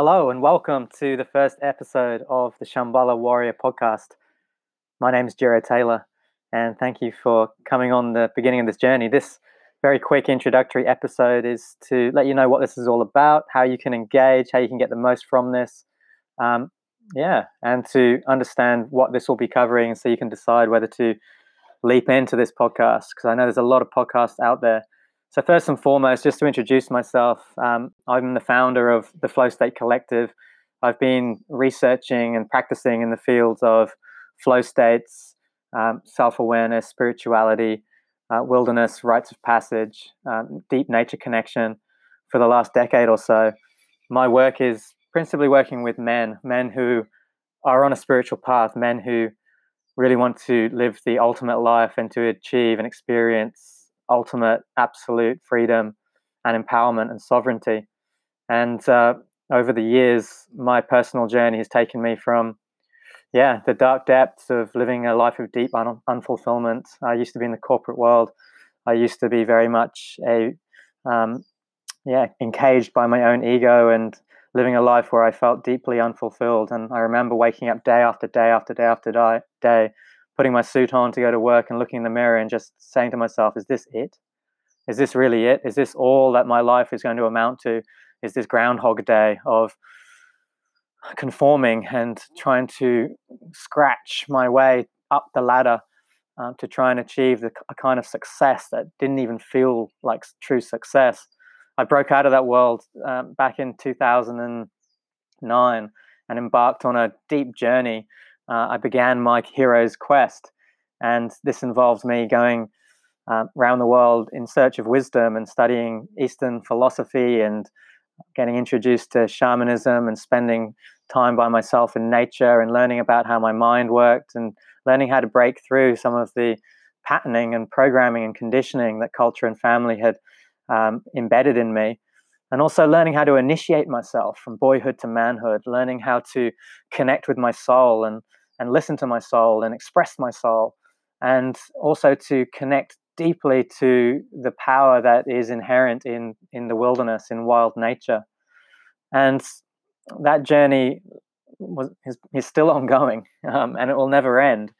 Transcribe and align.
Hello 0.00 0.30
and 0.30 0.40
welcome 0.40 0.86
to 1.00 1.16
the 1.16 1.24
first 1.24 1.56
episode 1.60 2.22
of 2.30 2.54
the 2.60 2.64
Shambhala 2.64 3.18
Warrior 3.18 3.52
podcast. 3.52 4.10
My 5.00 5.10
name 5.10 5.26
is 5.26 5.34
Jiro 5.34 5.60
Taylor, 5.60 6.06
and 6.52 6.78
thank 6.78 6.98
you 7.00 7.10
for 7.20 7.48
coming 7.68 7.90
on 7.90 8.12
the 8.12 8.30
beginning 8.36 8.60
of 8.60 8.66
this 8.66 8.76
journey. 8.76 9.08
This 9.08 9.40
very 9.82 9.98
quick 9.98 10.28
introductory 10.28 10.86
episode 10.86 11.44
is 11.44 11.74
to 11.88 12.12
let 12.14 12.26
you 12.26 12.34
know 12.34 12.48
what 12.48 12.60
this 12.60 12.78
is 12.78 12.86
all 12.86 13.02
about, 13.02 13.46
how 13.52 13.64
you 13.64 13.76
can 13.76 13.92
engage, 13.92 14.50
how 14.52 14.60
you 14.60 14.68
can 14.68 14.78
get 14.78 14.88
the 14.88 14.94
most 14.94 15.26
from 15.26 15.50
this. 15.50 15.84
Um, 16.40 16.70
yeah, 17.16 17.46
and 17.64 17.84
to 17.86 18.20
understand 18.28 18.86
what 18.90 19.12
this 19.12 19.28
will 19.28 19.36
be 19.36 19.48
covering 19.48 19.96
so 19.96 20.08
you 20.08 20.16
can 20.16 20.28
decide 20.28 20.68
whether 20.68 20.86
to 20.86 21.16
leap 21.82 22.08
into 22.08 22.36
this 22.36 22.52
podcast 22.52 23.06
because 23.16 23.24
I 23.24 23.34
know 23.34 23.46
there's 23.46 23.56
a 23.56 23.62
lot 23.62 23.82
of 23.82 23.88
podcasts 23.90 24.38
out 24.40 24.60
there 24.60 24.84
so, 25.30 25.42
first 25.42 25.68
and 25.68 25.80
foremost, 25.80 26.24
just 26.24 26.38
to 26.38 26.46
introduce 26.46 26.90
myself, 26.90 27.52
um, 27.62 27.90
I'm 28.06 28.32
the 28.32 28.40
founder 28.40 28.88
of 28.88 29.12
the 29.20 29.28
Flow 29.28 29.50
State 29.50 29.74
Collective. 29.76 30.32
I've 30.82 30.98
been 30.98 31.40
researching 31.50 32.34
and 32.34 32.48
practicing 32.48 33.02
in 33.02 33.10
the 33.10 33.18
fields 33.18 33.62
of 33.62 33.90
flow 34.42 34.62
states, 34.62 35.34
um, 35.76 36.00
self 36.04 36.38
awareness, 36.38 36.86
spirituality, 36.86 37.82
uh, 38.30 38.42
wilderness, 38.42 39.04
rites 39.04 39.30
of 39.30 39.42
passage, 39.42 40.08
um, 40.26 40.64
deep 40.70 40.88
nature 40.88 41.18
connection 41.18 41.76
for 42.30 42.38
the 42.38 42.46
last 42.46 42.72
decade 42.72 43.10
or 43.10 43.18
so. 43.18 43.52
My 44.08 44.28
work 44.28 44.62
is 44.62 44.94
principally 45.12 45.48
working 45.48 45.82
with 45.82 45.98
men, 45.98 46.38
men 46.42 46.70
who 46.70 47.02
are 47.66 47.84
on 47.84 47.92
a 47.92 47.96
spiritual 47.96 48.38
path, 48.38 48.74
men 48.74 48.98
who 48.98 49.28
really 49.94 50.16
want 50.16 50.40
to 50.46 50.70
live 50.72 51.00
the 51.04 51.18
ultimate 51.18 51.58
life 51.58 51.94
and 51.98 52.10
to 52.12 52.28
achieve 52.28 52.78
and 52.78 52.86
experience 52.86 53.77
ultimate 54.10 54.60
absolute 54.76 55.40
freedom 55.42 55.96
and 56.44 56.64
empowerment 56.64 57.10
and 57.10 57.20
sovereignty. 57.20 57.86
And 58.48 58.86
uh, 58.88 59.14
over 59.52 59.72
the 59.72 59.82
years, 59.82 60.46
my 60.56 60.80
personal 60.80 61.26
journey 61.26 61.58
has 61.58 61.68
taken 61.68 62.00
me 62.02 62.16
from, 62.16 62.56
yeah, 63.32 63.60
the 63.66 63.74
dark 63.74 64.06
depths 64.06 64.50
of 64.50 64.70
living 64.74 65.06
a 65.06 65.14
life 65.14 65.38
of 65.38 65.52
deep 65.52 65.74
un- 65.74 66.00
unfulfillment. 66.08 66.84
I 67.02 67.14
used 67.14 67.32
to 67.34 67.38
be 67.38 67.44
in 67.44 67.52
the 67.52 67.58
corporate 67.58 67.98
world. 67.98 68.30
I 68.86 68.94
used 68.94 69.20
to 69.20 69.28
be 69.28 69.44
very 69.44 69.68
much 69.68 70.16
a, 70.26 70.54
um, 71.04 71.44
yeah, 72.06 72.28
encaged 72.40 72.92
by 72.92 73.06
my 73.06 73.24
own 73.24 73.44
ego 73.44 73.90
and 73.90 74.14
living 74.54 74.76
a 74.76 74.82
life 74.82 75.12
where 75.12 75.24
I 75.24 75.30
felt 75.30 75.64
deeply 75.64 76.00
unfulfilled. 76.00 76.70
And 76.70 76.90
I 76.92 77.00
remember 77.00 77.34
waking 77.34 77.68
up 77.68 77.84
day 77.84 78.00
after 78.00 78.26
day 78.26 78.48
after 78.48 78.72
day 78.72 78.84
after 78.84 79.12
day, 79.12 79.40
day 79.60 79.90
putting 80.38 80.52
my 80.52 80.62
suit 80.62 80.94
on 80.94 81.12
to 81.12 81.20
go 81.20 81.30
to 81.32 81.40
work 81.40 81.66
and 81.68 81.80
looking 81.80 81.98
in 81.98 82.04
the 82.04 82.10
mirror 82.10 82.38
and 82.38 82.48
just 82.48 82.72
saying 82.78 83.10
to 83.10 83.16
myself, 83.16 83.54
is 83.56 83.66
this 83.66 83.88
it? 83.92 84.16
Is 84.86 84.96
this 84.96 85.16
really 85.16 85.46
it? 85.46 85.60
Is 85.64 85.74
this 85.74 85.96
all 85.96 86.30
that 86.32 86.46
my 86.46 86.60
life 86.60 86.92
is 86.92 87.02
going 87.02 87.16
to 87.16 87.24
amount 87.24 87.58
to? 87.62 87.82
Is 88.22 88.34
this 88.34 88.46
groundhog 88.46 89.04
day 89.04 89.40
of 89.44 89.76
conforming 91.16 91.88
and 91.88 92.20
trying 92.38 92.68
to 92.78 93.08
scratch 93.52 94.26
my 94.28 94.48
way 94.48 94.86
up 95.10 95.26
the 95.34 95.42
ladder 95.42 95.80
uh, 96.40 96.52
to 96.58 96.68
try 96.68 96.92
and 96.92 97.00
achieve 97.00 97.40
the, 97.40 97.50
a 97.68 97.74
kind 97.74 97.98
of 97.98 98.06
success 98.06 98.68
that 98.70 98.84
didn't 99.00 99.18
even 99.18 99.40
feel 99.40 99.90
like 100.04 100.24
true 100.40 100.60
success? 100.60 101.26
I 101.76 101.82
broke 101.84 102.12
out 102.12 102.26
of 102.26 102.32
that 102.32 102.46
world 102.46 102.84
um, 103.04 103.34
back 103.34 103.58
in 103.58 103.74
2009 103.76 105.90
and 106.28 106.38
embarked 106.38 106.84
on 106.84 106.96
a 106.96 107.12
deep 107.28 107.56
journey 107.56 108.06
uh, 108.48 108.68
I 108.70 108.76
began 108.76 109.20
my 109.20 109.42
hero's 109.54 109.96
quest. 109.96 110.50
And 111.00 111.30
this 111.44 111.62
involves 111.62 112.04
me 112.04 112.26
going 112.26 112.68
uh, 113.30 113.44
around 113.56 113.78
the 113.78 113.86
world 113.86 114.30
in 114.32 114.46
search 114.46 114.78
of 114.78 114.86
wisdom 114.86 115.36
and 115.36 115.48
studying 115.48 116.08
Eastern 116.20 116.62
philosophy 116.62 117.40
and 117.40 117.66
getting 118.34 118.56
introduced 118.56 119.12
to 119.12 119.28
shamanism 119.28 120.08
and 120.08 120.18
spending 120.18 120.74
time 121.12 121.36
by 121.36 121.48
myself 121.48 121.94
in 121.94 122.10
nature 122.10 122.60
and 122.60 122.72
learning 122.72 123.00
about 123.00 123.26
how 123.26 123.38
my 123.38 123.52
mind 123.52 123.90
worked 123.90 124.32
and 124.34 124.54
learning 124.86 125.08
how 125.08 125.20
to 125.20 125.26
break 125.26 125.60
through 125.66 125.96
some 125.96 126.14
of 126.14 126.30
the 126.34 126.56
patterning 127.06 127.54
and 127.54 127.70
programming 127.70 128.24
and 128.24 128.34
conditioning 128.34 128.98
that 128.98 129.12
culture 129.12 129.46
and 129.46 129.58
family 129.58 129.98
had 129.98 130.16
um, 130.68 131.02
embedded 131.16 131.56
in 131.56 131.72
me 131.72 131.98
and 132.50 132.60
also 132.60 132.86
learning 132.86 133.14
how 133.14 133.24
to 133.24 133.36
initiate 133.36 133.88
myself 133.88 134.38
from 134.38 134.56
boyhood 134.56 134.98
to 134.98 135.06
manhood 135.06 135.62
learning 135.64 136.00
how 136.00 136.20
to 136.32 136.50
connect 136.90 137.28
with 137.28 137.38
my 137.38 137.50
soul 137.50 138.04
and 138.04 138.20
and 138.58 138.72
listen 138.72 138.96
to 138.98 139.06
my 139.06 139.18
soul 139.18 139.62
and 139.62 139.74
express 139.74 140.14
my 140.18 140.30
soul, 140.30 140.74
and 141.20 141.56
also 141.80 142.14
to 142.14 142.46
connect 142.54 142.96
deeply 143.16 143.68
to 143.80 144.20
the 144.32 144.52
power 144.64 145.02
that 145.02 145.24
is 145.26 145.50
inherent 145.50 146.06
in 146.06 146.34
in 146.52 146.68
the 146.68 146.76
wilderness, 146.76 147.26
in 147.30 147.44
wild 147.44 147.72
nature, 147.76 148.22
and 149.12 149.42
that 150.22 150.42
journey 150.42 151.00
was 151.58 151.90
is, 152.06 152.16
is 152.34 152.46
still 152.46 152.70
ongoing, 152.78 153.24
um, 153.50 153.76
and 153.76 153.90
it 153.90 153.96
will 153.96 154.08
never 154.08 154.40
end. 154.40 154.72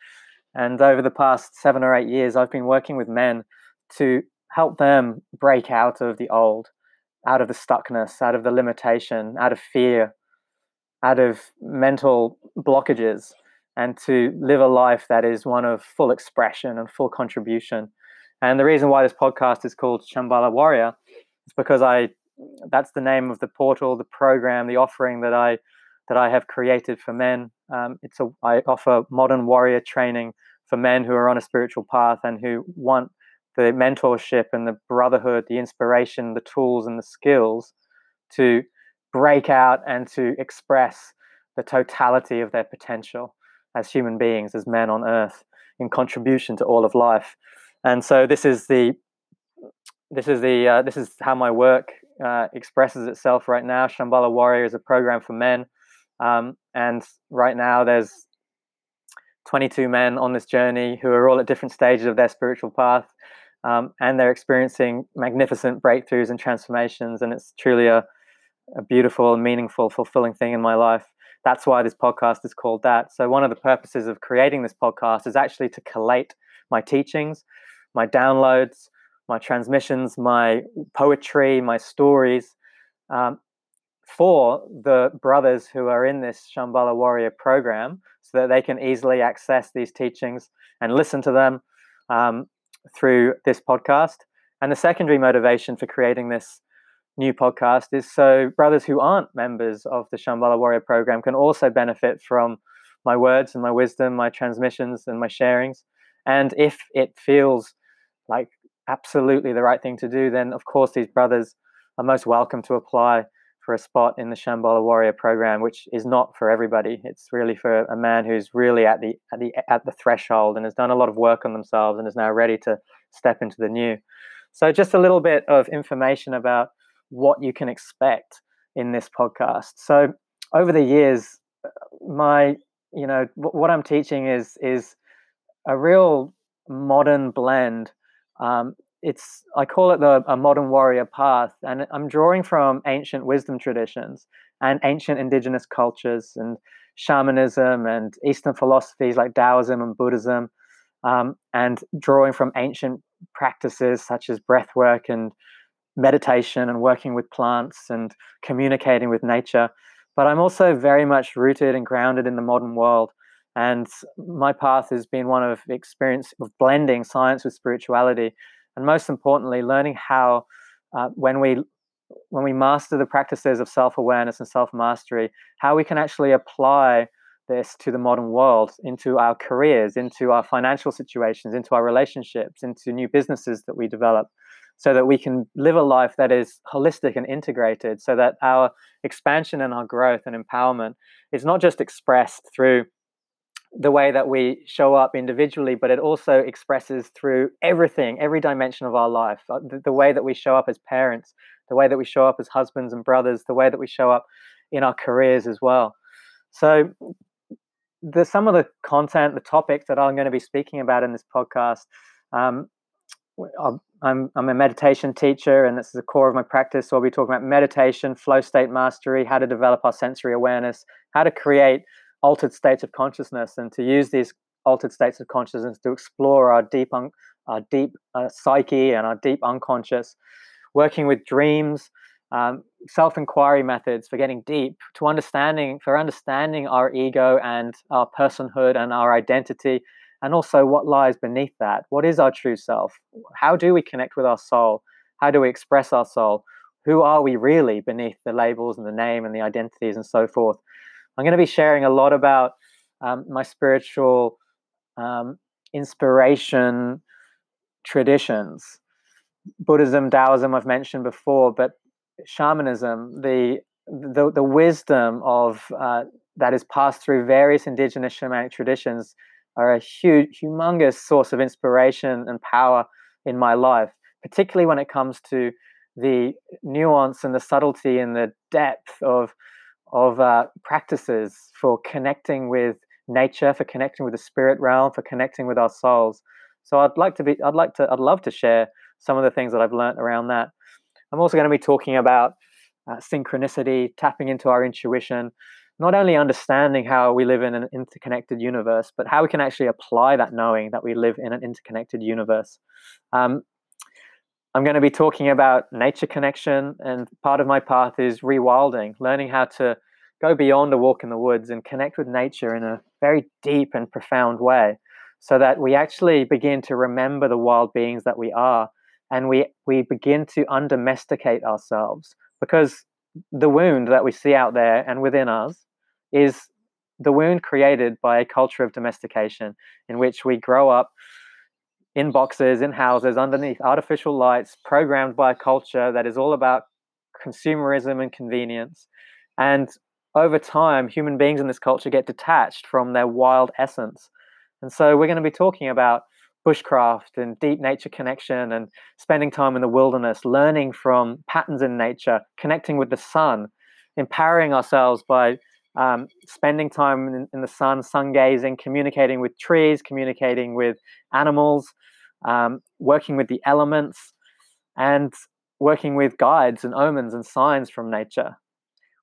And 0.55 0.81
over 0.81 1.03
the 1.03 1.10
past 1.10 1.55
seven 1.60 1.84
or 1.84 1.95
eight 1.95 2.09
years, 2.09 2.34
I've 2.34 2.50
been 2.50 2.66
working 2.66 2.97
with 2.97 3.09
men 3.09 3.45
to 3.97 4.22
help 4.50 4.78
them 4.78 5.22
break 5.39 5.71
out 5.71 6.00
of 6.00 6.16
the 6.16 6.28
old, 6.31 6.69
out 7.27 7.41
of 7.41 7.49
the 7.49 7.55
stuckness, 7.55 8.22
out 8.22 8.34
of 8.34 8.45
the 8.45 8.50
limitation, 8.50 9.37
out 9.39 9.53
of 9.53 9.60
fear, 9.60 10.15
out 11.05 11.19
of 11.19 11.41
mental 11.60 12.39
blockages, 12.56 13.33
and 13.78 13.97
to 13.97 14.33
live 14.41 14.61
a 14.61 14.66
life 14.66 15.06
that 15.09 15.25
is 15.25 15.47
one 15.47 15.65
of 15.65 15.83
full 15.83 16.11
expression 16.11 16.77
and 16.78 16.91
full 16.91 17.09
contribution. 17.09 17.89
And 18.43 18.59
the 18.59 18.65
reason 18.65 18.89
why 18.89 19.05
this 19.05 19.15
podcast 19.15 19.65
is 19.65 19.75
called 19.75 20.05
Shambhala 20.05 20.53
Warrior 20.53 20.94
is 21.47 21.53
because 21.56 21.81
I 21.81 22.09
that's 22.71 22.93
the 22.93 23.00
name 23.00 23.31
of 23.31 23.39
the 23.39 23.49
portal, 23.49 23.97
the 23.97 24.05
program, 24.05 24.66
the 24.66 24.77
offering 24.77 25.21
that 25.22 25.33
I 25.33 25.59
that 26.09 26.19
I 26.19 26.28
have 26.28 26.49
created 26.49 26.99
for 26.99 27.12
men. 27.12 27.53
Um, 27.72 27.99
it's 28.03 28.19
a 28.19 28.28
I 28.43 28.62
offer 28.66 29.03
modern 29.11 29.47
warrior 29.47 29.81
training 29.81 30.33
for 30.66 30.77
men 30.77 31.05
who 31.05 31.12
are 31.12 31.28
on 31.28 31.39
a 31.39 31.43
spiritual 31.43 31.87
path 31.89 32.19
and 32.25 32.41
who 32.41 32.65
want 32.75 33.10
the 33.56 33.72
mentorship 33.72 34.47
and 34.53 34.66
the 34.66 34.77
brotherhood, 34.89 35.45
the 35.49 35.59
inspiration, 35.59 36.34
the 36.34 36.41
tools 36.41 36.87
and 36.87 36.99
the 36.99 37.03
skills 37.03 37.75
to 38.34 38.62
break 39.12 39.49
out 39.49 39.81
and 39.87 40.09
to 40.09 40.34
express 40.39 41.12
the 41.56 41.62
totality 41.62 42.41
of 42.41 42.53
their 42.53 42.65
potential 42.65 43.34
as 43.78 43.91
human 43.91 44.19
beings, 44.19 44.55
as 44.55 44.66
men 44.66 44.91
on 44.91 45.06
earth, 45.06 45.44
in 45.78 45.89
contribution 45.89 46.56
to 46.56 46.65
all 46.65 46.84
of 46.84 46.94
life. 46.94 47.37
And 47.84 48.05
so 48.05 48.27
this 48.27 48.44
is 48.44 48.66
the 48.66 48.94
this 50.11 50.27
is 50.27 50.41
the 50.41 50.69
uh, 50.69 50.83
this 50.83 50.97
is 50.97 51.15
how 51.21 51.34
my 51.34 51.50
work 51.50 51.89
uh, 52.25 52.49
expresses 52.53 53.06
itself 53.06 53.47
right 53.47 53.65
now. 53.65 53.87
Shambhala 53.87 54.31
Warrior 54.33 54.65
is 54.65 54.75
a 54.75 54.78
program 54.78 55.21
for 55.21 55.34
men, 55.34 55.66
um, 56.19 56.56
and 56.75 57.03
right 57.31 57.56
now 57.56 57.84
there's 57.84 58.11
22 59.49 59.89
men 59.89 60.19
on 60.19 60.33
this 60.33 60.47
journey 60.47 60.99
who 61.00 61.09
are 61.09 61.28
all 61.28 61.41
at 61.41 61.47
different 61.47 61.72
stages 61.72 62.06
of 62.06 62.16
their 62.16 62.28
spiritual 62.28 62.71
path, 62.71 63.06
um, 63.65 63.93
and 64.00 64.19
they're 64.19 64.33
experiencing 64.33 65.05
magnificent 65.15 65.83
breakthroughs 65.83 66.31
and 66.31 66.39
transformations. 66.39 67.22
And 67.22 67.33
it's 67.33 67.55
truly 67.59 67.87
a, 67.87 68.05
a 68.77 68.83
beautiful, 68.83 69.37
meaningful, 69.37 69.89
fulfilling 69.91 70.34
thing 70.34 70.53
in 70.53 70.60
my 70.60 70.75
life 70.75 71.05
that's 71.44 71.66
why 71.66 71.82
this 71.82 71.94
podcast 71.94 72.44
is 72.44 72.54
called 72.54 72.82
that. 72.82 73.12
So, 73.12 73.28
one 73.28 73.44
of 73.44 73.50
the 73.50 73.56
purposes 73.56 74.06
of 74.06 74.21
creating 74.21 74.62
this 74.62 74.75
podcast 74.81 75.26
is 75.26 75.37
actually 75.37 75.69
to 75.71 75.81
collate 75.82 76.34
my 76.71 76.81
teachings, 76.81 77.44
my 77.94 78.06
downloads, 78.06 78.88
my 79.28 79.38
transmissions, 79.38 80.19
my 80.19 80.62
poetry, 80.94 81.60
my 81.60 81.77
stories 81.77 82.56
um, 83.10 83.38
for 84.16 84.62
the 84.82 85.10
brothers 85.21 85.66
who 85.66 85.87
are 85.88 86.04
in 86.04 86.21
this 86.21 86.50
Shambhala 86.56 86.97
Warrior 86.97 87.31
program 87.31 88.00
so 88.22 88.38
that 88.38 88.48
they 88.48 88.62
can 88.62 88.78
easily 88.78 89.21
access 89.21 89.71
these 89.75 89.93
teachings 89.93 90.50
and 90.81 90.94
listen 90.94 91.22
to 91.22 91.32
them 91.32 91.60
um, 92.09 92.47
through 92.97 93.34
this 93.44 93.60
podcast. 93.60 94.16
And 94.60 94.72
the 94.72 94.77
secondary 94.77 95.19
motivation 95.19 95.77
for 95.77 95.87
creating 95.87 96.31
this 96.31 96.60
new 97.18 97.34
podcast 97.34 97.86
is 97.92 98.10
so 98.10 98.50
brothers 98.56 98.84
who 98.84 99.00
aren't 99.00 99.34
members 99.34 99.84
of 99.86 100.06
the 100.10 100.16
Shambhala 100.16 100.59
Warrior 100.59 100.80
program 100.80 101.20
can 101.20 101.34
also 101.34 101.68
benefit 101.68 102.20
from 102.26 102.59
my 103.04 103.16
words 103.16 103.54
and 103.54 103.62
my 103.62 103.70
wisdom, 103.70 104.15
my 104.15 104.30
transmissions 104.30 105.04
and 105.06 105.18
my 105.18 105.26
sharings. 105.26 105.82
And 106.26 106.54
if 106.56 106.78
it 106.94 107.15
feels 107.16 107.74
like 108.28 108.48
absolutely 108.88 109.53
the 109.53 109.62
right 109.62 109.82
thing 109.82 109.97
to 109.98 110.09
do, 110.09 110.30
then 110.30 110.53
of 110.53 110.65
course 110.65 110.92
these 110.92 111.09
brothers 111.09 111.56
are 111.98 112.04
most 112.04 112.26
welcome 112.26 112.62
to 112.62 112.74
apply 112.74 113.24
for 113.64 113.74
a 113.74 113.78
spot 113.78 114.14
in 114.16 114.30
the 114.30 114.36
Shambhala 114.36 114.82
Warrior 114.82 115.12
program, 115.12 115.60
which 115.60 115.88
is 115.92 116.06
not 116.06 116.32
for 116.38 116.50
everybody. 116.50 117.00
It's 117.04 117.26
really 117.32 117.56
for 117.56 117.84
a 117.84 117.97
man 117.97 118.24
who's 118.24 118.48
really 118.54 118.86
at 118.86 119.00
the 119.00 119.14
at 119.32 119.41
the 119.41 119.53
at 119.68 119.84
the 119.84 119.92
threshold 119.92 120.56
and 120.56 120.64
has 120.64 120.74
done 120.74 120.91
a 120.91 120.94
lot 120.94 121.10
of 121.10 121.16
work 121.16 121.44
on 121.44 121.53
themselves 121.53 121.98
and 121.98 122.09
is 122.09 122.16
now 122.16 122.30
ready 122.30 122.56
to 122.62 122.78
step 123.10 123.38
into 123.42 123.56
the 123.59 123.68
new. 123.68 123.97
So 124.53 124.72
just 124.72 124.94
a 124.94 124.98
little 124.98 125.21
bit 125.21 125.44
of 125.48 125.68
information 125.68 126.32
about 126.32 126.68
what 127.10 127.43
you 127.43 127.53
can 127.53 127.69
expect 127.69 128.41
in 128.77 128.93
this 128.93 129.09
podcast. 129.09 129.72
So 129.77 130.13
over 130.55 130.72
the 130.72 130.83
years, 130.83 131.39
my 132.07 132.57
you 132.93 133.07
know 133.07 133.27
what 133.34 133.71
I'm 133.71 133.83
teaching 133.83 134.27
is 134.27 134.57
is 134.60 134.97
a 135.66 135.77
real 135.77 136.34
modern 136.69 137.31
blend 137.31 137.93
um, 138.41 138.75
it's 139.03 139.45
I 139.57 139.65
call 139.65 139.93
it 139.93 140.01
the 140.01 140.22
a 140.27 140.37
modern 140.37 140.71
warrior 140.71 141.07
path, 141.07 141.55
and 141.63 141.87
I'm 141.93 142.09
drawing 142.09 142.43
from 142.43 142.83
ancient 142.87 143.27
wisdom 143.27 143.59
traditions 143.59 144.27
and 144.60 144.81
ancient 144.84 145.21
indigenous 145.21 145.66
cultures 145.66 146.33
and 146.34 146.57
shamanism 146.97 147.87
and 147.87 148.13
Eastern 148.27 148.55
philosophies 148.55 149.16
like 149.16 149.34
Taoism 149.34 149.81
and 149.81 149.97
Buddhism, 149.97 150.51
um, 151.05 151.37
and 151.55 151.81
drawing 151.99 152.33
from 152.33 152.51
ancient 152.57 153.01
practices 153.34 154.05
such 154.05 154.28
as 154.28 154.41
breath 154.41 154.71
work 154.75 155.05
and 155.09 155.31
meditation 155.98 156.71
and 156.71 156.80
working 156.80 157.12
with 157.12 157.30
plants 157.30 157.91
and 157.91 158.15
communicating 158.42 159.10
with 159.10 159.22
nature. 159.22 159.68
But 160.16 160.27
I'm 160.27 160.39
also 160.39 160.74
very 160.74 161.04
much 161.04 161.36
rooted 161.36 161.74
and 161.74 161.84
grounded 161.84 162.27
in 162.27 162.36
the 162.36 162.42
modern 162.42 162.74
world. 162.74 163.10
And 163.54 163.86
my 164.16 164.53
path 164.53 164.89
has 164.91 165.04
been 165.04 165.28
one 165.28 165.42
of 165.42 165.60
experience 165.68 166.33
of 166.41 166.50
blending 166.59 167.04
science 167.04 167.45
with 167.45 167.53
spirituality 167.53 168.33
and 168.78 168.86
most 168.86 169.09
importantly, 169.09 169.60
learning 169.60 169.97
how 169.97 170.47
uh, 170.97 171.09
when 171.15 171.41
we 171.41 171.56
when 172.30 172.45
we 172.45 172.53
master 172.53 172.97
the 172.97 173.04
practices 173.04 173.59
of 173.59 173.68
self-awareness 173.68 174.39
and 174.39 174.48
self-mastery, 174.48 175.30
how 175.59 175.77
we 175.77 175.83
can 175.83 175.98
actually 175.98 176.30
apply 176.30 177.09
this 177.48 177.74
to 177.80 177.91
the 177.91 177.98
modern 177.98 178.28
world, 178.28 178.71
into 178.84 179.18
our 179.18 179.34
careers, 179.34 179.97
into 179.97 180.30
our 180.30 180.45
financial 180.45 180.92
situations, 180.92 181.54
into 181.54 181.74
our 181.74 181.83
relationships, 181.83 182.62
into 182.62 182.92
new 182.92 183.09
businesses 183.09 183.65
that 183.66 183.77
we 183.77 183.89
develop, 183.89 184.28
so 184.78 184.95
that 184.95 185.07
we 185.07 185.19
can 185.19 185.47
live 185.57 185.77
a 185.77 185.83
life 185.83 186.15
that 186.16 186.33
is 186.33 186.60
holistic 186.72 187.16
and 187.16 187.27
integrated, 187.27 188.01
so 188.01 188.16
that 188.16 188.36
our 188.42 188.71
expansion 189.03 189.60
and 189.60 189.75
our 189.75 189.84
growth 189.84 190.22
and 190.25 190.34
empowerment 190.34 190.95
is 191.33 191.45
not 191.45 191.60
just 191.60 191.80
expressed 191.80 192.42
through 192.54 192.84
the 193.72 193.91
way 193.91 194.10
that 194.10 194.28
we 194.28 194.63
show 194.66 194.95
up 194.95 195.15
individually, 195.15 195.75
but 195.75 195.91
it 195.91 195.98
also 195.98 196.39
expresses 196.39 197.10
through 197.15 197.51
everything, 197.63 198.19
every 198.21 198.41
dimension 198.41 198.86
of 198.86 198.95
our 198.95 199.09
life. 199.09 199.41
Uh, 199.51 199.59
the, 199.59 199.83
the, 199.84 199.92
way 199.92 200.13
that 200.13 200.25
we 200.25 200.33
show 200.33 200.57
up 200.57 200.66
as 200.69 200.78
parents, 200.78 201.34
the 201.69 201.77
way 201.77 201.86
that 201.86 201.98
we 201.98 202.04
show 202.04 202.27
up 202.27 202.36
as 202.41 202.48
husbands 202.48 202.92
and 202.92 203.04
brothers, 203.04 203.42
the 203.47 203.54
way 203.54 203.69
that 203.69 203.78
we 203.78 203.86
show 203.86 204.10
up 204.10 204.24
in 204.72 204.83
our 204.83 204.95
careers 204.95 205.47
as 205.47 205.59
well. 205.60 205.95
So, 206.51 206.91
the 208.01 208.24
some 208.24 208.47
of 208.47 208.54
the 208.54 208.66
content, 208.83 209.34
the 209.34 209.41
topics 209.41 209.86
that 209.89 209.98
I'm 209.98 210.15
going 210.15 210.24
to 210.24 210.31
be 210.31 210.39
speaking 210.39 210.81
about 210.81 211.03
in 211.03 211.13
this 211.13 211.24
podcast. 211.34 211.84
Um, 212.33 212.69
I'm, 214.03 214.30
I'm 214.36 214.48
a 214.48 214.54
meditation 214.54 215.12
teacher, 215.12 215.65
and 215.65 215.77
this 215.77 215.86
is 215.86 215.92
the 215.92 216.03
core 216.03 216.28
of 216.28 216.34
my 216.34 216.42
practice. 216.42 216.89
So 216.89 216.97
I'll 216.97 217.03
be 217.03 217.10
talking 217.10 217.34
about 217.34 217.45
meditation, 217.45 218.15
flow 218.15 218.41
state 218.41 218.71
mastery, 218.71 219.24
how 219.24 219.39
to 219.39 219.47
develop 219.47 219.80
our 219.84 219.92
sensory 219.92 220.33
awareness, 220.33 220.84
how 221.15 221.24
to 221.24 221.30
create 221.30 221.83
altered 222.22 222.53
states 222.53 222.83
of 222.83 222.92
consciousness 222.92 223.59
and 223.59 223.72
to 223.72 223.83
use 223.83 224.10
these 224.10 224.33
altered 224.65 224.92
states 224.92 225.21
of 225.21 225.28
consciousness 225.28 225.78
to 225.78 225.92
explore 225.92 226.53
our 226.53 226.62
deep 226.62 226.92
un- 226.92 227.10
our 227.47 227.62
deep 227.71 227.91
uh, 228.15 228.28
psyche 228.28 228.92
and 228.92 229.06
our 229.06 229.16
deep 229.22 229.39
unconscious 229.42 230.16
working 230.74 231.06
with 231.06 231.24
dreams 231.24 231.91
um, 232.30 232.62
self-inquiry 232.89 233.62
methods 233.62 234.06
for 234.06 234.18
getting 234.18 234.42
deep 234.42 234.74
to 234.95 235.06
understanding 235.06 235.78
for 235.83 235.97
understanding 235.97 236.66
our 236.66 236.92
ego 236.92 237.39
and 237.42 237.74
our 237.91 238.09
personhood 238.18 238.77
and 238.77 238.92
our 238.92 239.15
identity 239.15 239.80
and 240.22 240.34
also 240.34 240.65
what 240.66 240.86
lies 240.86 241.16
beneath 241.16 241.53
that. 241.60 241.84
What 241.91 242.04
is 242.04 242.18
our 242.18 242.30
true 242.30 242.56
self? 242.56 242.98
How 243.36 243.56
do 243.56 243.72
we 243.72 243.82
connect 243.82 244.16
with 244.16 244.26
our 244.26 244.38
soul? 244.38 244.82
How 245.20 245.30
do 245.30 245.41
we 245.41 245.48
express 245.48 245.92
our 245.92 246.04
soul? 246.04 246.44
Who 246.84 247.03
are 247.03 247.22
we 247.22 247.36
really 247.36 247.80
beneath 247.80 248.16
the 248.24 248.32
labels 248.32 248.78
and 248.78 248.86
the 248.86 248.92
name 248.92 249.24
and 249.24 249.34
the 249.34 249.41
identities 249.41 249.97
and 249.97 250.06
so 250.06 250.26
forth? 250.26 250.59
I'm 251.16 251.24
going 251.24 251.32
to 251.32 251.38
be 251.38 251.47
sharing 251.47 251.84
a 251.84 251.91
lot 251.91 252.12
about 252.12 252.53
um, 253.00 253.24
my 253.28 253.42
spiritual 253.42 254.38
um, 254.97 255.38
inspiration 255.72 257.02
traditions. 257.85 258.64
Buddhism, 259.61 260.11
Taoism, 260.11 260.54
I've 260.54 260.66
mentioned 260.66 261.04
before, 261.04 261.52
but 261.52 261.73
shamanism, 262.26 263.21
the 263.23 263.59
the, 263.87 264.30
the 264.30 264.42
wisdom 264.42 265.23
of 265.25 265.64
uh, 265.78 266.04
that 266.37 266.52
is 266.52 266.64
passed 266.64 267.02
through 267.02 267.25
various 267.25 267.66
indigenous 267.66 268.14
shamanic 268.14 268.52
traditions 268.52 269.14
are 269.59 269.75
a 269.75 269.81
huge, 269.81 270.40
humongous 270.43 270.95
source 270.95 271.33
of 271.33 271.40
inspiration 271.40 272.25
and 272.26 272.40
power 272.40 272.85
in 273.26 273.37
my 273.37 273.55
life, 273.55 273.90
particularly 274.23 274.66
when 274.66 274.78
it 274.78 274.88
comes 274.88 275.21
to 275.28 275.50
the 275.97 276.33
nuance 276.62 277.25
and 277.25 277.35
the 277.35 277.40
subtlety 277.40 277.99
and 277.99 278.16
the 278.16 278.33
depth 278.50 279.02
of 279.02 279.35
of 279.93 280.21
uh, 280.21 280.45
practices 280.64 281.35
for 281.59 281.78
connecting 281.90 282.49
with 282.49 282.76
nature, 283.09 283.55
for 283.55 283.64
connecting 283.64 284.05
with 284.05 284.12
the 284.12 284.19
spirit 284.19 284.61
realm, 284.61 284.93
for 284.93 285.02
connecting 285.02 285.47
with 285.47 285.59
our 285.59 285.71
souls. 285.71 286.23
So 286.62 286.78
I'd 286.81 286.97
like 286.97 287.14
to 287.16 287.25
be, 287.25 287.37
I'd 287.43 287.55
like 287.55 287.73
to, 287.75 287.88
I'd 287.90 287.99
love 287.99 288.21
to 288.23 288.31
share 288.31 288.69
some 288.99 289.16
of 289.16 289.25
the 289.25 289.31
things 289.31 289.52
that 289.52 289.62
I've 289.62 289.73
learned 289.73 289.99
around 289.99 290.28
that. 290.28 290.49
I'm 291.11 291.21
also 291.21 291.38
going 291.38 291.50
to 291.50 291.59
be 291.59 291.59
talking 291.59 291.97
about 291.97 292.33
uh, 292.90 292.97
synchronicity, 292.97 293.90
tapping 293.97 294.28
into 294.28 294.50
our 294.50 294.62
intuition, 294.62 295.31
not 295.80 295.95
only 295.95 296.16
understanding 296.16 296.85
how 296.85 297.12
we 297.12 297.25
live 297.25 297.42
in 297.42 297.54
an 297.54 297.69
interconnected 297.73 298.40
universe, 298.40 298.92
but 298.97 299.07
how 299.07 299.23
we 299.23 299.28
can 299.28 299.40
actually 299.40 299.66
apply 299.66 300.16
that 300.16 300.33
knowing 300.33 300.71
that 300.73 300.83
we 300.83 300.95
live 300.95 301.16
in 301.19 301.33
an 301.33 301.42
interconnected 301.45 302.02
universe. 302.02 302.59
Um, 303.12 303.42
I'm 304.54 304.64
going 304.64 304.75
to 304.75 304.80
be 304.80 304.90
talking 304.90 305.28
about 305.28 305.64
nature 305.73 306.07
connection, 306.07 306.75
and 306.80 307.07
part 307.23 307.40
of 307.40 307.47
my 307.47 307.61
path 307.61 307.95
is 307.99 308.21
rewilding, 308.21 308.95
learning 308.99 309.28
how 309.28 309.45
to 309.59 309.76
go 310.21 310.35
beyond 310.35 310.73
a 310.73 310.78
walk 310.78 311.04
in 311.04 311.11
the 311.11 311.19
woods 311.19 311.50
and 311.50 311.64
connect 311.64 311.97
with 311.97 312.09
nature 312.09 312.54
in 312.57 312.64
a 312.64 312.81
very 313.00 313.26
deep 313.42 313.71
and 313.75 313.90
profound 313.90 314.40
way 314.40 314.76
so 315.21 315.38
that 315.38 315.59
we 315.59 315.75
actually 315.75 316.25
begin 316.25 316.62
to 316.62 316.76
remember 316.76 317.28
the 317.28 317.38
wild 317.38 317.73
beings 317.73 318.04
that 318.04 318.19
we 318.19 318.33
are 318.33 318.69
and 319.11 319.28
we, 319.28 319.47
we 319.66 319.83
begin 319.83 320.26
to 320.26 320.45
undomesticate 320.47 321.42
ourselves 321.42 322.14
because 322.40 322.85
the 323.33 323.49
wound 323.49 323.88
that 323.88 324.04
we 324.04 324.12
see 324.12 324.35
out 324.35 324.54
there 324.54 324.88
and 324.88 325.00
within 325.00 325.28
us 325.28 325.66
is 326.12 326.40
the 326.99 327.12
wound 327.12 327.43
created 327.43 327.97
by 328.02 328.19
a 328.19 328.25
culture 328.25 328.64
of 328.64 328.73
domestication 328.73 329.55
in 329.88 329.99
which 329.99 330.25
we 330.25 330.37
grow 330.37 330.69
up 330.69 330.90
in 331.95 332.11
boxes, 332.11 332.61
in 332.61 332.73
houses, 332.73 333.16
underneath 333.16 333.61
artificial 333.61 334.16
lights, 334.16 334.57
programmed 334.64 335.16
by 335.16 335.33
a 335.33 335.35
culture 335.35 335.93
that 335.93 336.07
is 336.07 336.16
all 336.16 336.33
about 336.33 336.62
consumerism 337.25 338.02
and 338.02 338.12
convenience. 338.12 338.87
And 339.37 339.69
over 340.14 340.38
time, 340.38 340.88
human 340.88 341.19
beings 341.19 341.40
in 341.40 341.47
this 341.47 341.59
culture 341.59 341.90
get 341.90 342.07
detached 342.07 342.66
from 342.66 342.93
their 342.93 343.07
wild 343.07 343.50
essence. 343.59 344.11
And 344.62 344.73
so 344.73 344.97
we're 344.97 345.07
going 345.07 345.16
to 345.16 345.23
be 345.23 345.31
talking 345.31 345.69
about 345.69 346.02
bushcraft 346.47 347.16
and 347.16 347.38
deep 347.40 347.61
nature 347.61 347.88
connection 347.88 348.52
and 348.52 348.69
spending 348.99 349.31
time 349.31 349.55
in 349.55 349.62
the 349.62 349.69
wilderness, 349.69 350.25
learning 350.25 350.73
from 350.73 351.23
patterns 351.28 351.62
in 351.62 351.76
nature, 351.76 352.21
connecting 352.38 352.76
with 352.76 352.90
the 352.90 352.97
sun, 352.97 353.47
empowering 353.97 354.52
ourselves 354.55 355.05
by 355.07 355.37
um, 355.78 356.08
spending 356.26 356.68
time 356.68 357.06
in, 357.08 357.28
in, 357.32 357.40
the 357.40 357.49
sun, 357.49 357.82
sun 357.82 358.12
gazing, 358.12 358.56
communicating 358.61 359.20
with 359.20 359.38
trees, 359.38 359.80
communicating 359.80 360.54
with 360.54 360.76
animals, 361.14 361.68
um, 362.26 362.61
working 362.80 363.16
with 363.16 363.28
the 363.28 363.40
elements, 363.47 364.12
and 364.76 365.12
working 365.61 365.94
with 365.94 366.18
guides 366.18 366.64
and 366.64 366.75
omens 366.75 367.14
and 367.14 367.25
signs 367.25 367.70
from 367.70 367.90
nature. 367.90 368.37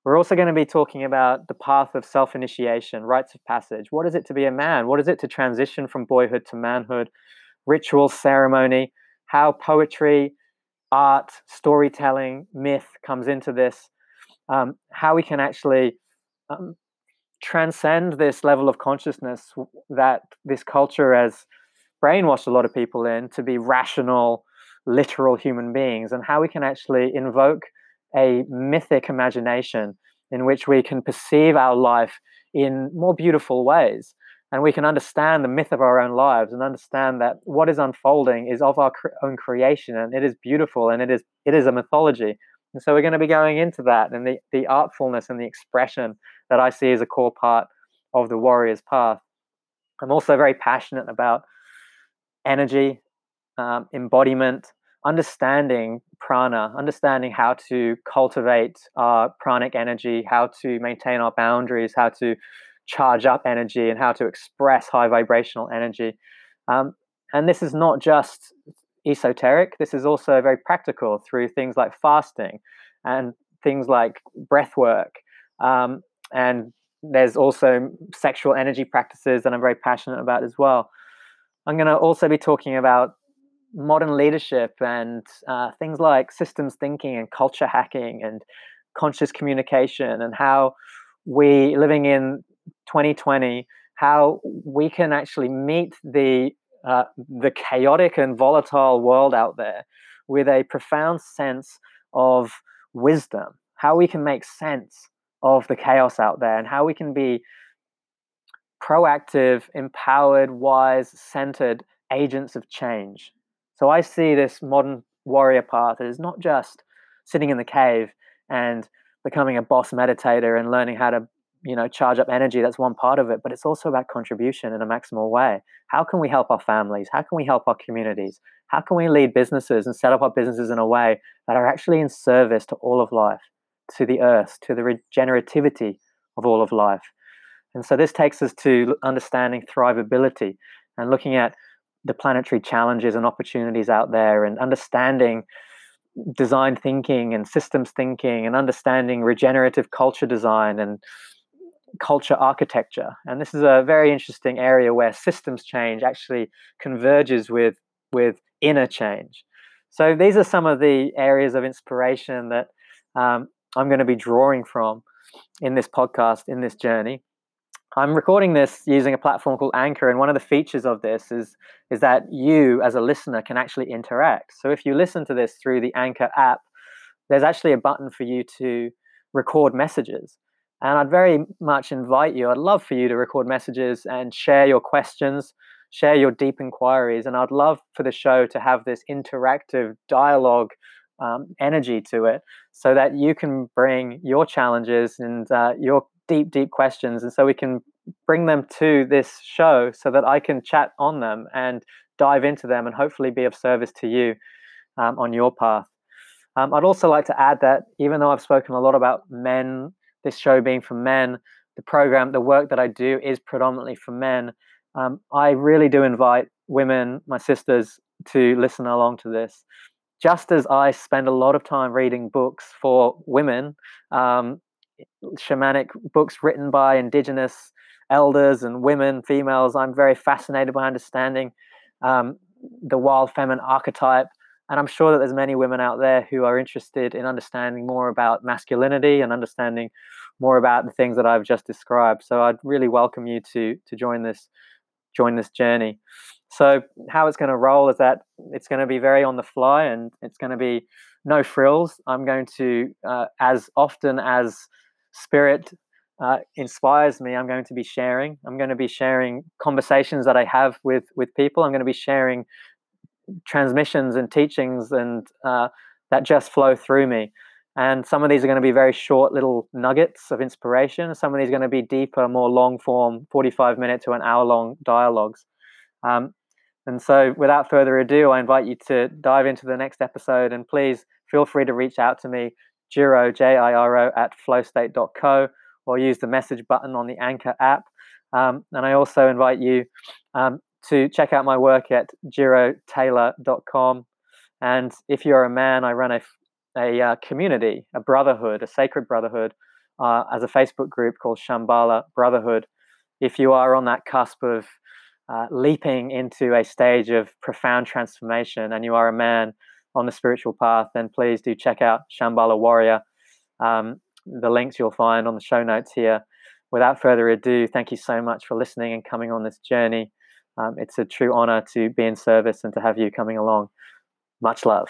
We're 0.04 0.18
also 0.18 0.36
going 0.36 0.48
to 0.48 0.54
be 0.54 0.66
talking 0.66 1.02
about 1.02 1.48
the 1.48 1.54
path 1.54 1.94
of 1.94 2.04
self 2.04 2.34
initiation, 2.34 3.02
rites 3.02 3.34
of 3.34 3.42
passage. 3.44 3.86
What 3.90 4.06
is 4.06 4.14
it 4.14 4.26
to 4.26 4.34
be 4.34 4.44
a 4.44 4.52
man? 4.52 4.86
What 4.86 5.00
is 5.00 5.08
it 5.08 5.18
to 5.20 5.26
transition 5.26 5.88
from 5.88 6.04
boyhood 6.04 6.46
to 6.50 6.56
manhood? 6.56 7.08
Ritual, 7.66 8.08
ceremony, 8.08 8.92
how 9.26 9.52
poetry, 9.52 10.34
art, 10.92 11.32
storytelling, 11.48 12.46
myth 12.54 12.86
comes 13.04 13.26
into 13.28 13.52
this, 13.52 13.88
um, 14.48 14.74
how 14.92 15.16
we 15.16 15.22
can 15.22 15.40
actually 15.40 15.96
um, 16.50 16.76
transcend 17.42 18.14
this 18.14 18.44
level 18.44 18.68
of 18.68 18.78
consciousness 18.78 19.52
that 19.90 20.22
this 20.44 20.62
culture 20.62 21.14
has 21.14 21.44
brainwashed 22.02 22.46
a 22.46 22.50
lot 22.50 22.64
of 22.64 22.74
people 22.74 23.06
in 23.06 23.28
to 23.30 23.42
be 23.42 23.58
rational, 23.58 24.44
literal 24.86 25.36
human 25.36 25.72
beings, 25.72 26.12
and 26.12 26.24
how 26.24 26.40
we 26.40 26.48
can 26.48 26.62
actually 26.62 27.10
invoke 27.14 27.62
a 28.16 28.44
mythic 28.48 29.08
imagination 29.08 29.96
in 30.30 30.44
which 30.44 30.66
we 30.66 30.82
can 30.82 31.02
perceive 31.02 31.56
our 31.56 31.76
life 31.76 32.18
in 32.54 32.90
more 32.94 33.14
beautiful 33.14 33.64
ways. 33.64 34.14
And 34.52 34.62
we 34.62 34.72
can 34.72 34.84
understand 34.84 35.42
the 35.42 35.48
myth 35.48 35.72
of 35.72 35.80
our 35.80 36.00
own 36.00 36.12
lives 36.12 36.52
and 36.52 36.62
understand 36.62 37.20
that 37.20 37.36
what 37.42 37.68
is 37.68 37.78
unfolding 37.78 38.48
is 38.48 38.62
of 38.62 38.78
our 38.78 38.92
own 39.22 39.36
creation 39.36 39.96
and 39.96 40.14
it 40.14 40.22
is 40.22 40.36
beautiful 40.40 40.88
and 40.88 41.02
it 41.02 41.10
is 41.10 41.22
it 41.44 41.54
is 41.54 41.66
a 41.66 41.72
mythology. 41.72 42.38
And 42.72 42.82
so 42.82 42.94
we're 42.94 43.02
going 43.02 43.12
to 43.12 43.18
be 43.18 43.26
going 43.26 43.58
into 43.58 43.82
that 43.82 44.12
and 44.12 44.26
the, 44.26 44.36
the 44.52 44.66
artfulness 44.66 45.28
and 45.28 45.40
the 45.40 45.46
expression 45.46 46.14
that 46.50 46.60
I 46.60 46.70
see 46.70 46.92
as 46.92 47.00
a 47.00 47.06
core 47.06 47.32
part 47.32 47.68
of 48.14 48.28
the 48.28 48.38
warrior's 48.38 48.80
path. 48.80 49.18
I'm 50.02 50.10
also 50.10 50.36
very 50.36 50.54
passionate 50.54 51.08
about 51.08 51.42
energy, 52.46 53.00
um, 53.58 53.88
embodiment, 53.94 54.72
understanding 55.04 56.00
prana, 56.20 56.72
understanding 56.76 57.32
how 57.32 57.54
to 57.68 57.96
cultivate 58.12 58.76
our 58.96 59.32
pranic 59.40 59.74
energy, 59.74 60.24
how 60.28 60.50
to 60.62 60.78
maintain 60.80 61.20
our 61.20 61.32
boundaries, 61.36 61.92
how 61.96 62.08
to 62.08 62.34
charge 62.86 63.26
up 63.26 63.42
energy, 63.46 63.88
and 63.88 63.98
how 63.98 64.12
to 64.12 64.26
express 64.26 64.88
high 64.88 65.08
vibrational 65.08 65.68
energy. 65.74 66.16
Um, 66.70 66.94
and 67.32 67.48
this 67.48 67.62
is 67.62 67.74
not 67.74 68.00
just 68.00 68.52
esoteric. 69.06 69.78
This 69.78 69.94
is 69.94 70.04
also 70.04 70.40
very 70.42 70.56
practical 70.64 71.22
through 71.28 71.48
things 71.48 71.76
like 71.76 71.92
fasting 72.00 72.58
and 73.04 73.32
things 73.62 73.88
like 73.88 74.20
breath 74.48 74.72
work. 74.76 75.14
Um, 75.62 76.02
and 76.32 76.72
there's 77.02 77.36
also 77.36 77.90
sexual 78.14 78.54
energy 78.54 78.84
practices 78.84 79.42
that 79.42 79.52
I'm 79.52 79.60
very 79.60 79.74
passionate 79.74 80.20
about 80.20 80.42
as 80.42 80.54
well. 80.58 80.90
I'm 81.66 81.76
going 81.76 81.86
to 81.86 81.96
also 81.96 82.28
be 82.28 82.38
talking 82.38 82.76
about 82.76 83.14
modern 83.74 84.16
leadership 84.16 84.74
and 84.80 85.26
uh, 85.48 85.70
things 85.78 86.00
like 86.00 86.32
systems 86.32 86.76
thinking 86.76 87.16
and 87.16 87.30
culture 87.30 87.66
hacking 87.66 88.22
and 88.24 88.42
conscious 88.96 89.30
communication 89.30 90.22
and 90.22 90.34
how 90.34 90.74
we 91.26 91.76
living 91.76 92.06
in 92.06 92.42
2020 92.86 93.66
how 93.96 94.40
we 94.64 94.88
can 94.88 95.12
actually 95.12 95.48
meet 95.48 95.94
the 96.04 96.50
uh, 96.86 97.04
the 97.28 97.50
chaotic 97.50 98.16
and 98.16 98.38
volatile 98.38 99.00
world 99.00 99.34
out 99.34 99.56
there 99.56 99.84
with 100.28 100.48
a 100.48 100.64
profound 100.70 101.20
sense 101.20 101.78
of 102.14 102.52
wisdom 102.94 103.48
how 103.74 103.94
we 103.96 104.06
can 104.06 104.24
make 104.24 104.44
sense 104.44 105.08
of 105.42 105.66
the 105.68 105.76
chaos 105.76 106.18
out 106.18 106.40
there 106.40 106.58
and 106.58 106.66
how 106.66 106.84
we 106.84 106.94
can 106.94 107.12
be 107.12 107.42
proactive 108.82 109.62
empowered 109.74 110.50
wise 110.50 111.10
centered 111.10 111.84
agents 112.12 112.56
of 112.56 112.68
change. 112.68 113.32
So 113.74 113.90
i 113.90 114.00
see 114.00 114.34
this 114.34 114.60
modern 114.62 115.02
warrior 115.24 115.62
path 115.62 116.00
as 116.00 116.18
not 116.18 116.38
just 116.38 116.84
sitting 117.24 117.50
in 117.50 117.56
the 117.58 117.64
cave 117.64 118.08
and 118.48 118.88
becoming 119.24 119.56
a 119.56 119.62
boss 119.62 119.90
meditator 119.90 120.58
and 120.58 120.70
learning 120.70 120.96
how 120.96 121.10
to 121.10 121.26
you 121.64 121.74
know 121.74 121.88
charge 121.88 122.18
up 122.18 122.28
energy 122.30 122.62
that's 122.62 122.78
one 122.78 122.94
part 122.94 123.18
of 123.18 123.28
it 123.30 123.40
but 123.42 123.50
it's 123.50 123.66
also 123.66 123.88
about 123.88 124.06
contribution 124.08 124.72
in 124.72 124.82
a 124.82 124.86
maximal 124.86 125.30
way. 125.30 125.62
How 125.88 126.04
can 126.04 126.20
we 126.20 126.28
help 126.28 126.50
our 126.50 126.60
families? 126.60 127.08
How 127.12 127.22
can 127.22 127.36
we 127.36 127.44
help 127.44 127.64
our 127.66 127.76
communities? 127.84 128.40
How 128.68 128.80
can 128.80 128.96
we 128.96 129.08
lead 129.08 129.34
businesses 129.34 129.86
and 129.86 129.94
set 129.94 130.12
up 130.12 130.22
our 130.22 130.30
businesses 130.30 130.70
in 130.70 130.78
a 130.78 130.86
way 130.86 131.20
that 131.46 131.56
are 131.56 131.66
actually 131.66 132.00
in 132.00 132.08
service 132.08 132.66
to 132.66 132.76
all 132.76 133.00
of 133.00 133.12
life 133.12 133.40
to 133.96 134.06
the 134.06 134.20
earth 134.20 134.58
to 134.62 134.74
the 134.74 134.82
regenerativity 134.82 135.98
of 136.36 136.46
all 136.46 136.62
of 136.62 136.72
life 136.72 137.12
and 137.74 137.84
so 137.84 137.96
this 137.96 138.12
takes 138.12 138.40
us 138.40 138.54
to 138.62 138.96
understanding 139.02 139.62
thrivability 139.62 140.56
and 140.96 141.10
looking 141.10 141.36
at 141.36 141.54
the 142.06 142.14
planetary 142.14 142.60
challenges 142.60 143.14
and 143.14 143.26
opportunities 143.26 143.88
out 143.88 144.12
there 144.12 144.44
and 144.44 144.58
understanding 144.58 145.42
design 146.34 146.76
thinking 146.76 147.34
and 147.34 147.46
systems 147.46 147.90
thinking 147.90 148.46
and 148.46 148.56
understanding 148.56 149.22
regenerative 149.22 149.90
culture 149.90 150.26
design 150.26 150.78
and 150.78 151.02
culture 152.00 152.34
architecture. 152.34 153.10
And 153.26 153.40
this 153.40 153.54
is 153.54 153.62
a 153.62 153.82
very 153.86 154.12
interesting 154.12 154.58
area 154.58 154.94
where 154.94 155.12
systems 155.12 155.64
change 155.64 156.02
actually 156.02 156.50
converges 156.80 157.50
with, 157.50 157.76
with 158.12 158.36
inner 158.60 158.86
change. 158.86 159.44
So 159.90 160.14
these 160.14 160.36
are 160.36 160.44
some 160.44 160.66
of 160.66 160.80
the 160.80 161.10
areas 161.16 161.54
of 161.54 161.64
inspiration 161.64 162.50
that 162.50 162.68
um, 163.14 163.48
I'm 163.74 163.88
going 163.88 163.98
to 163.98 164.04
be 164.04 164.16
drawing 164.16 164.64
from 164.64 165.02
in 165.60 165.74
this 165.74 165.88
podcast, 165.88 166.44
in 166.48 166.60
this 166.60 166.74
journey. 166.74 167.22
I'm 167.96 168.14
recording 168.14 168.52
this 168.52 168.82
using 168.86 169.14
a 169.14 169.18
platform 169.18 169.56
called 169.56 169.72
Anchor, 169.74 170.10
and 170.10 170.18
one 170.18 170.28
of 170.28 170.34
the 170.34 170.40
features 170.40 170.84
of 170.84 171.00
this 171.00 171.32
is 171.32 171.56
is 171.90 172.00
that 172.00 172.24
you, 172.30 172.82
as 172.82 172.94
a 172.94 173.00
listener, 173.00 173.40
can 173.40 173.56
actually 173.56 173.90
interact. 173.90 174.52
So 174.60 174.70
if 174.70 174.84
you 174.84 174.94
listen 174.94 175.24
to 175.26 175.34
this 175.34 175.54
through 175.62 175.80
the 175.80 175.94
Anchor 175.94 176.28
app, 176.36 176.60
there's 177.30 177.42
actually 177.42 177.72
a 177.72 177.78
button 177.78 178.10
for 178.10 178.24
you 178.24 178.44
to 178.58 178.90
record 179.32 179.72
messages. 179.72 180.36
And 180.82 180.98
I'd 180.98 181.10
very 181.10 181.38
much 181.60 181.90
invite 181.90 182.36
you, 182.36 182.50
I'd 182.50 182.58
love 182.58 182.82
for 182.82 182.94
you 182.94 183.08
to 183.08 183.16
record 183.16 183.48
messages 183.48 184.04
and 184.04 184.34
share 184.34 184.66
your 184.66 184.80
questions, 184.80 185.54
share 185.90 186.14
your 186.14 186.32
deep 186.32 186.60
inquiries. 186.60 187.24
And 187.24 187.36
I'd 187.36 187.50
love 187.50 187.78
for 187.94 188.02
the 188.02 188.12
show 188.12 188.46
to 188.46 188.60
have 188.60 188.84
this 188.84 189.02
interactive 189.10 189.94
dialogue 190.08 190.72
um, 191.18 191.54
energy 191.60 192.00
to 192.10 192.24
it 192.24 192.42
so 192.72 192.94
that 192.94 193.16
you 193.16 193.34
can 193.34 193.68
bring 193.74 194.20
your 194.22 194.46
challenges 194.46 195.16
and 195.18 195.50
uh, 195.50 195.72
your 195.80 196.06
deep, 196.28 196.50
deep 196.50 196.70
questions. 196.70 197.22
And 197.22 197.32
so 197.32 197.46
we 197.46 197.54
can 197.54 197.80
bring 198.26 198.46
them 198.46 198.66
to 198.78 199.06
this 199.08 199.40
show 199.42 199.92
so 199.94 200.10
that 200.10 200.24
I 200.24 200.40
can 200.40 200.62
chat 200.62 200.90
on 200.98 201.20
them 201.20 201.46
and 201.54 201.82
dive 202.18 202.44
into 202.44 202.66
them 202.66 202.86
and 202.86 202.94
hopefully 202.94 203.30
be 203.30 203.44
of 203.44 203.54
service 203.54 203.92
to 204.00 204.06
you 204.06 204.34
um, 204.98 205.18
on 205.18 205.32
your 205.32 205.52
path. 205.52 205.86
Um, 206.56 206.72
I'd 206.72 206.84
also 206.84 207.10
like 207.10 207.26
to 207.26 207.40
add 207.40 207.58
that 207.60 207.82
even 207.98 208.20
though 208.20 208.30
I've 208.30 208.40
spoken 208.40 208.74
a 208.74 208.80
lot 208.80 208.94
about 208.94 209.22
men 209.30 209.92
this 210.24 210.38
show 210.38 210.60
being 210.60 210.80
for 210.80 210.94
men, 210.94 211.38
the 211.76 211.82
program, 211.82 212.32
the 212.32 212.40
work 212.40 212.70
that 212.70 212.78
I 212.78 212.88
do 212.88 213.20
is 213.22 213.38
predominantly 213.38 213.94
for 213.94 214.12
men. 214.12 214.52
Um, 214.94 215.20
I 215.32 215.50
really 215.50 215.88
do 215.88 216.02
invite 216.02 216.48
women, 216.68 217.20
my 217.26 217.38
sisters, 217.38 218.00
to 218.32 218.56
listen 218.58 218.86
along 218.86 219.18
to 219.18 219.30
this. 219.30 219.64
Just 220.22 220.50
as 220.50 220.66
I 220.66 220.90
spend 220.90 221.28
a 221.28 221.32
lot 221.32 221.54
of 221.54 221.62
time 221.64 221.92
reading 221.92 222.28
books 222.28 222.64
for 222.80 223.16
women, 223.26 223.76
um, 224.10 224.60
shamanic 225.36 225.88
books 226.12 226.38
written 226.42 226.70
by 226.70 226.96
indigenous 226.96 227.72
elders 228.10 228.62
and 228.62 228.82
women, 228.82 229.22
females, 229.22 229.76
I'm 229.76 229.94
very 229.94 230.14
fascinated 230.14 230.72
by 230.72 230.86
understanding 230.86 231.52
um, 232.02 232.38
the 232.82 232.98
wild 232.98 233.30
feminine 233.32 233.60
archetype. 233.60 234.28
And 234.68 234.80
i'm 234.80 234.88
sure 234.88 235.12
that 235.12 235.18
there's 235.18 235.32
many 235.32 235.54
women 235.54 235.80
out 235.80 236.00
there 236.00 236.26
who 236.28 236.44
are 236.44 236.58
interested 236.58 237.14
in 237.14 237.24
understanding 237.24 237.86
more 237.86 238.08
about 238.08 238.42
masculinity 238.42 239.20
and 239.20 239.32
understanding 239.32 239.90
more 240.40 240.56
about 240.56 240.84
the 240.84 240.90
things 240.90 241.16
that 241.16 241.26
i've 241.26 241.44
just 241.44 241.66
described. 241.66 242.22
So 242.24 242.42
i'd 242.42 242.56
really 242.64 242.88
welcome 242.88 243.26
you 243.28 243.40
to 243.52 243.76
to 243.86 243.96
join 243.96 244.22
this 244.22 244.48
join 245.16 245.36
this 245.36 245.50
journey 245.50 245.98
so 246.50 246.80
how 247.10 247.26
it's 247.26 247.36
going 247.36 247.48
to 247.48 247.56
roll 247.56 247.88
is 247.88 247.98
that 247.98 248.18
it's 248.52 248.68
going 248.68 248.80
to 248.80 248.86
be 248.86 248.98
very 248.98 249.22
on 249.24 249.36
the 249.36 249.42
fly 249.42 249.84
and 249.84 250.12
it's 250.22 250.38
going 250.38 250.50
to 250.50 250.56
be 250.56 250.86
no 251.24 251.42
frills 251.42 252.00
i'm 252.06 252.24
going 252.24 252.46
to 252.56 252.88
uh, 253.08 253.26
as 253.40 253.68
often 253.76 254.18
as 254.18 254.56
spirit 255.12 255.72
uh, 256.22 256.38
inspires 256.56 257.20
me 257.20 257.34
i'm 257.34 257.46
going 257.46 257.64
to 257.64 257.74
be 257.74 257.82
sharing 257.82 258.38
i'm 258.46 258.56
going 258.56 258.70
to 258.70 258.76
be 258.76 258.88
sharing 258.88 259.42
conversations 259.60 260.24
that 260.24 260.36
i 260.36 260.44
have 260.44 260.78
with 260.84 261.04
with 261.16 261.28
people 261.36 261.62
i'm 261.62 261.70
going 261.70 261.80
to 261.80 261.84
be 261.84 261.92
sharing 261.92 262.44
transmissions 263.46 264.16
and 264.16 264.30
teachings 264.30 264.92
and 264.92 265.26
uh, 265.44 265.68
that 266.10 266.22
just 266.22 266.52
flow 266.52 266.76
through 266.76 267.06
me. 267.06 267.32
And 267.78 268.06
some 268.06 268.22
of 268.22 268.30
these 268.30 268.42
are 268.42 268.46
going 268.46 268.56
to 268.56 268.62
be 268.62 268.72
very 268.72 268.92
short 268.92 269.32
little 269.32 269.68
nuggets 269.74 270.30
of 270.30 270.40
inspiration. 270.40 271.14
Some 271.14 271.34
of 271.34 271.40
these 271.40 271.48
are 271.48 271.50
going 271.50 271.62
to 271.62 271.68
be 271.68 271.82
deeper, 271.82 272.26
more 272.26 272.48
long 272.48 272.78
form, 272.78 273.26
45 273.30 273.78
minute 273.78 274.00
to 274.02 274.12
an 274.12 274.22
hour 274.22 274.44
long 274.44 274.76
dialogues. 274.82 275.44
Um, 276.06 276.34
and 276.86 277.02
so, 277.02 277.34
without 277.36 277.68
further 277.68 277.98
ado, 277.98 278.30
I 278.30 278.38
invite 278.38 278.66
you 278.66 278.76
to 278.86 279.08
dive 279.08 279.46
into 279.46 279.66
the 279.66 279.76
next 279.76 280.00
episode. 280.00 280.52
And 280.52 280.66
please 280.66 281.04
feel 281.30 281.44
free 281.44 281.64
to 281.64 281.72
reach 281.72 281.98
out 281.98 282.20
to 282.22 282.28
me, 282.28 282.50
Jiro, 282.90 283.32
J 283.32 283.56
I 283.56 283.74
R 283.74 283.96
O, 283.96 284.10
at 284.16 284.32
flowstate.co, 284.46 285.48
or 285.86 285.98
use 285.98 286.18
the 286.18 286.28
message 286.28 286.62
button 286.68 286.94
on 286.94 287.06
the 287.06 287.16
Anchor 287.20 287.54
app. 287.60 287.82
Um, 288.32 288.64
and 288.72 288.86
I 288.86 288.92
also 288.92 289.28
invite 289.28 289.60
you 289.60 289.84
um, 290.34 290.60
to 290.88 291.08
check 291.08 291.32
out 291.32 291.44
my 291.44 291.56
work 291.56 291.90
at 291.90 292.10
jirotaylor.com. 292.30 294.04
And 294.60 294.92
if 295.08 295.24
you're 295.24 295.44
a 295.44 295.50
man, 295.50 295.84
I 295.84 295.92
run 295.92 296.12
a, 296.12 296.20
a 296.78 297.00
uh, 297.00 297.16
community, 297.16 297.84
a 297.94 298.00
brotherhood, 298.00 298.62
a 298.62 298.66
sacred 298.66 299.08
brotherhood, 299.08 299.54
uh, 299.98 300.24
as 300.32 300.42
a 300.42 300.48
Facebook 300.48 300.88
group 300.88 301.16
called 301.20 301.38
Shambhala 301.38 302.04
Brotherhood. 302.14 302.66
If 303.20 303.38
you 303.38 303.52
are 303.52 303.74
on 303.74 303.86
that 303.86 304.04
cusp 304.04 304.42
of 304.42 304.66
uh, 305.28 305.46
leaping 305.50 306.10
into 306.10 306.54
a 306.54 306.64
stage 306.64 307.10
of 307.10 307.30
profound 307.42 307.86
transformation 307.86 308.72
and 308.72 308.84
you 308.84 308.94
are 308.94 309.08
a 309.08 309.12
man 309.12 309.52
on 309.94 310.06
the 310.06 310.12
spiritual 310.12 310.56
path, 310.60 310.88
then 310.94 311.08
please 311.12 311.40
do 311.40 311.54
check 311.54 311.80
out 311.82 312.00
Shambhala 312.10 312.58
Warrior. 312.58 313.00
Um, 313.64 314.00
the 314.26 314.50
links 314.50 314.78
you'll 314.78 314.90
find 314.90 315.26
on 315.26 315.34
the 315.34 315.40
show 315.40 315.62
notes 315.62 315.92
here. 315.94 316.20
Without 316.70 317.00
further 317.00 317.28
ado, 317.28 317.66
thank 317.66 317.90
you 317.90 317.96
so 317.96 318.20
much 318.20 318.44
for 318.46 318.56
listening 318.56 318.92
and 318.92 319.04
coming 319.04 319.30
on 319.30 319.44
this 319.44 319.58
journey. 319.58 320.10
Um, 320.58 320.74
it's 320.78 320.98
a 320.98 321.04
true 321.04 321.34
honor 321.34 321.62
to 321.74 321.90
be 321.90 322.04
in 322.04 322.16
service 322.16 322.64
and 322.64 322.72
to 322.74 322.80
have 322.80 322.98
you 322.98 323.10
coming 323.10 323.38
along. 323.38 323.68
Much 324.42 324.66
love. 324.66 324.88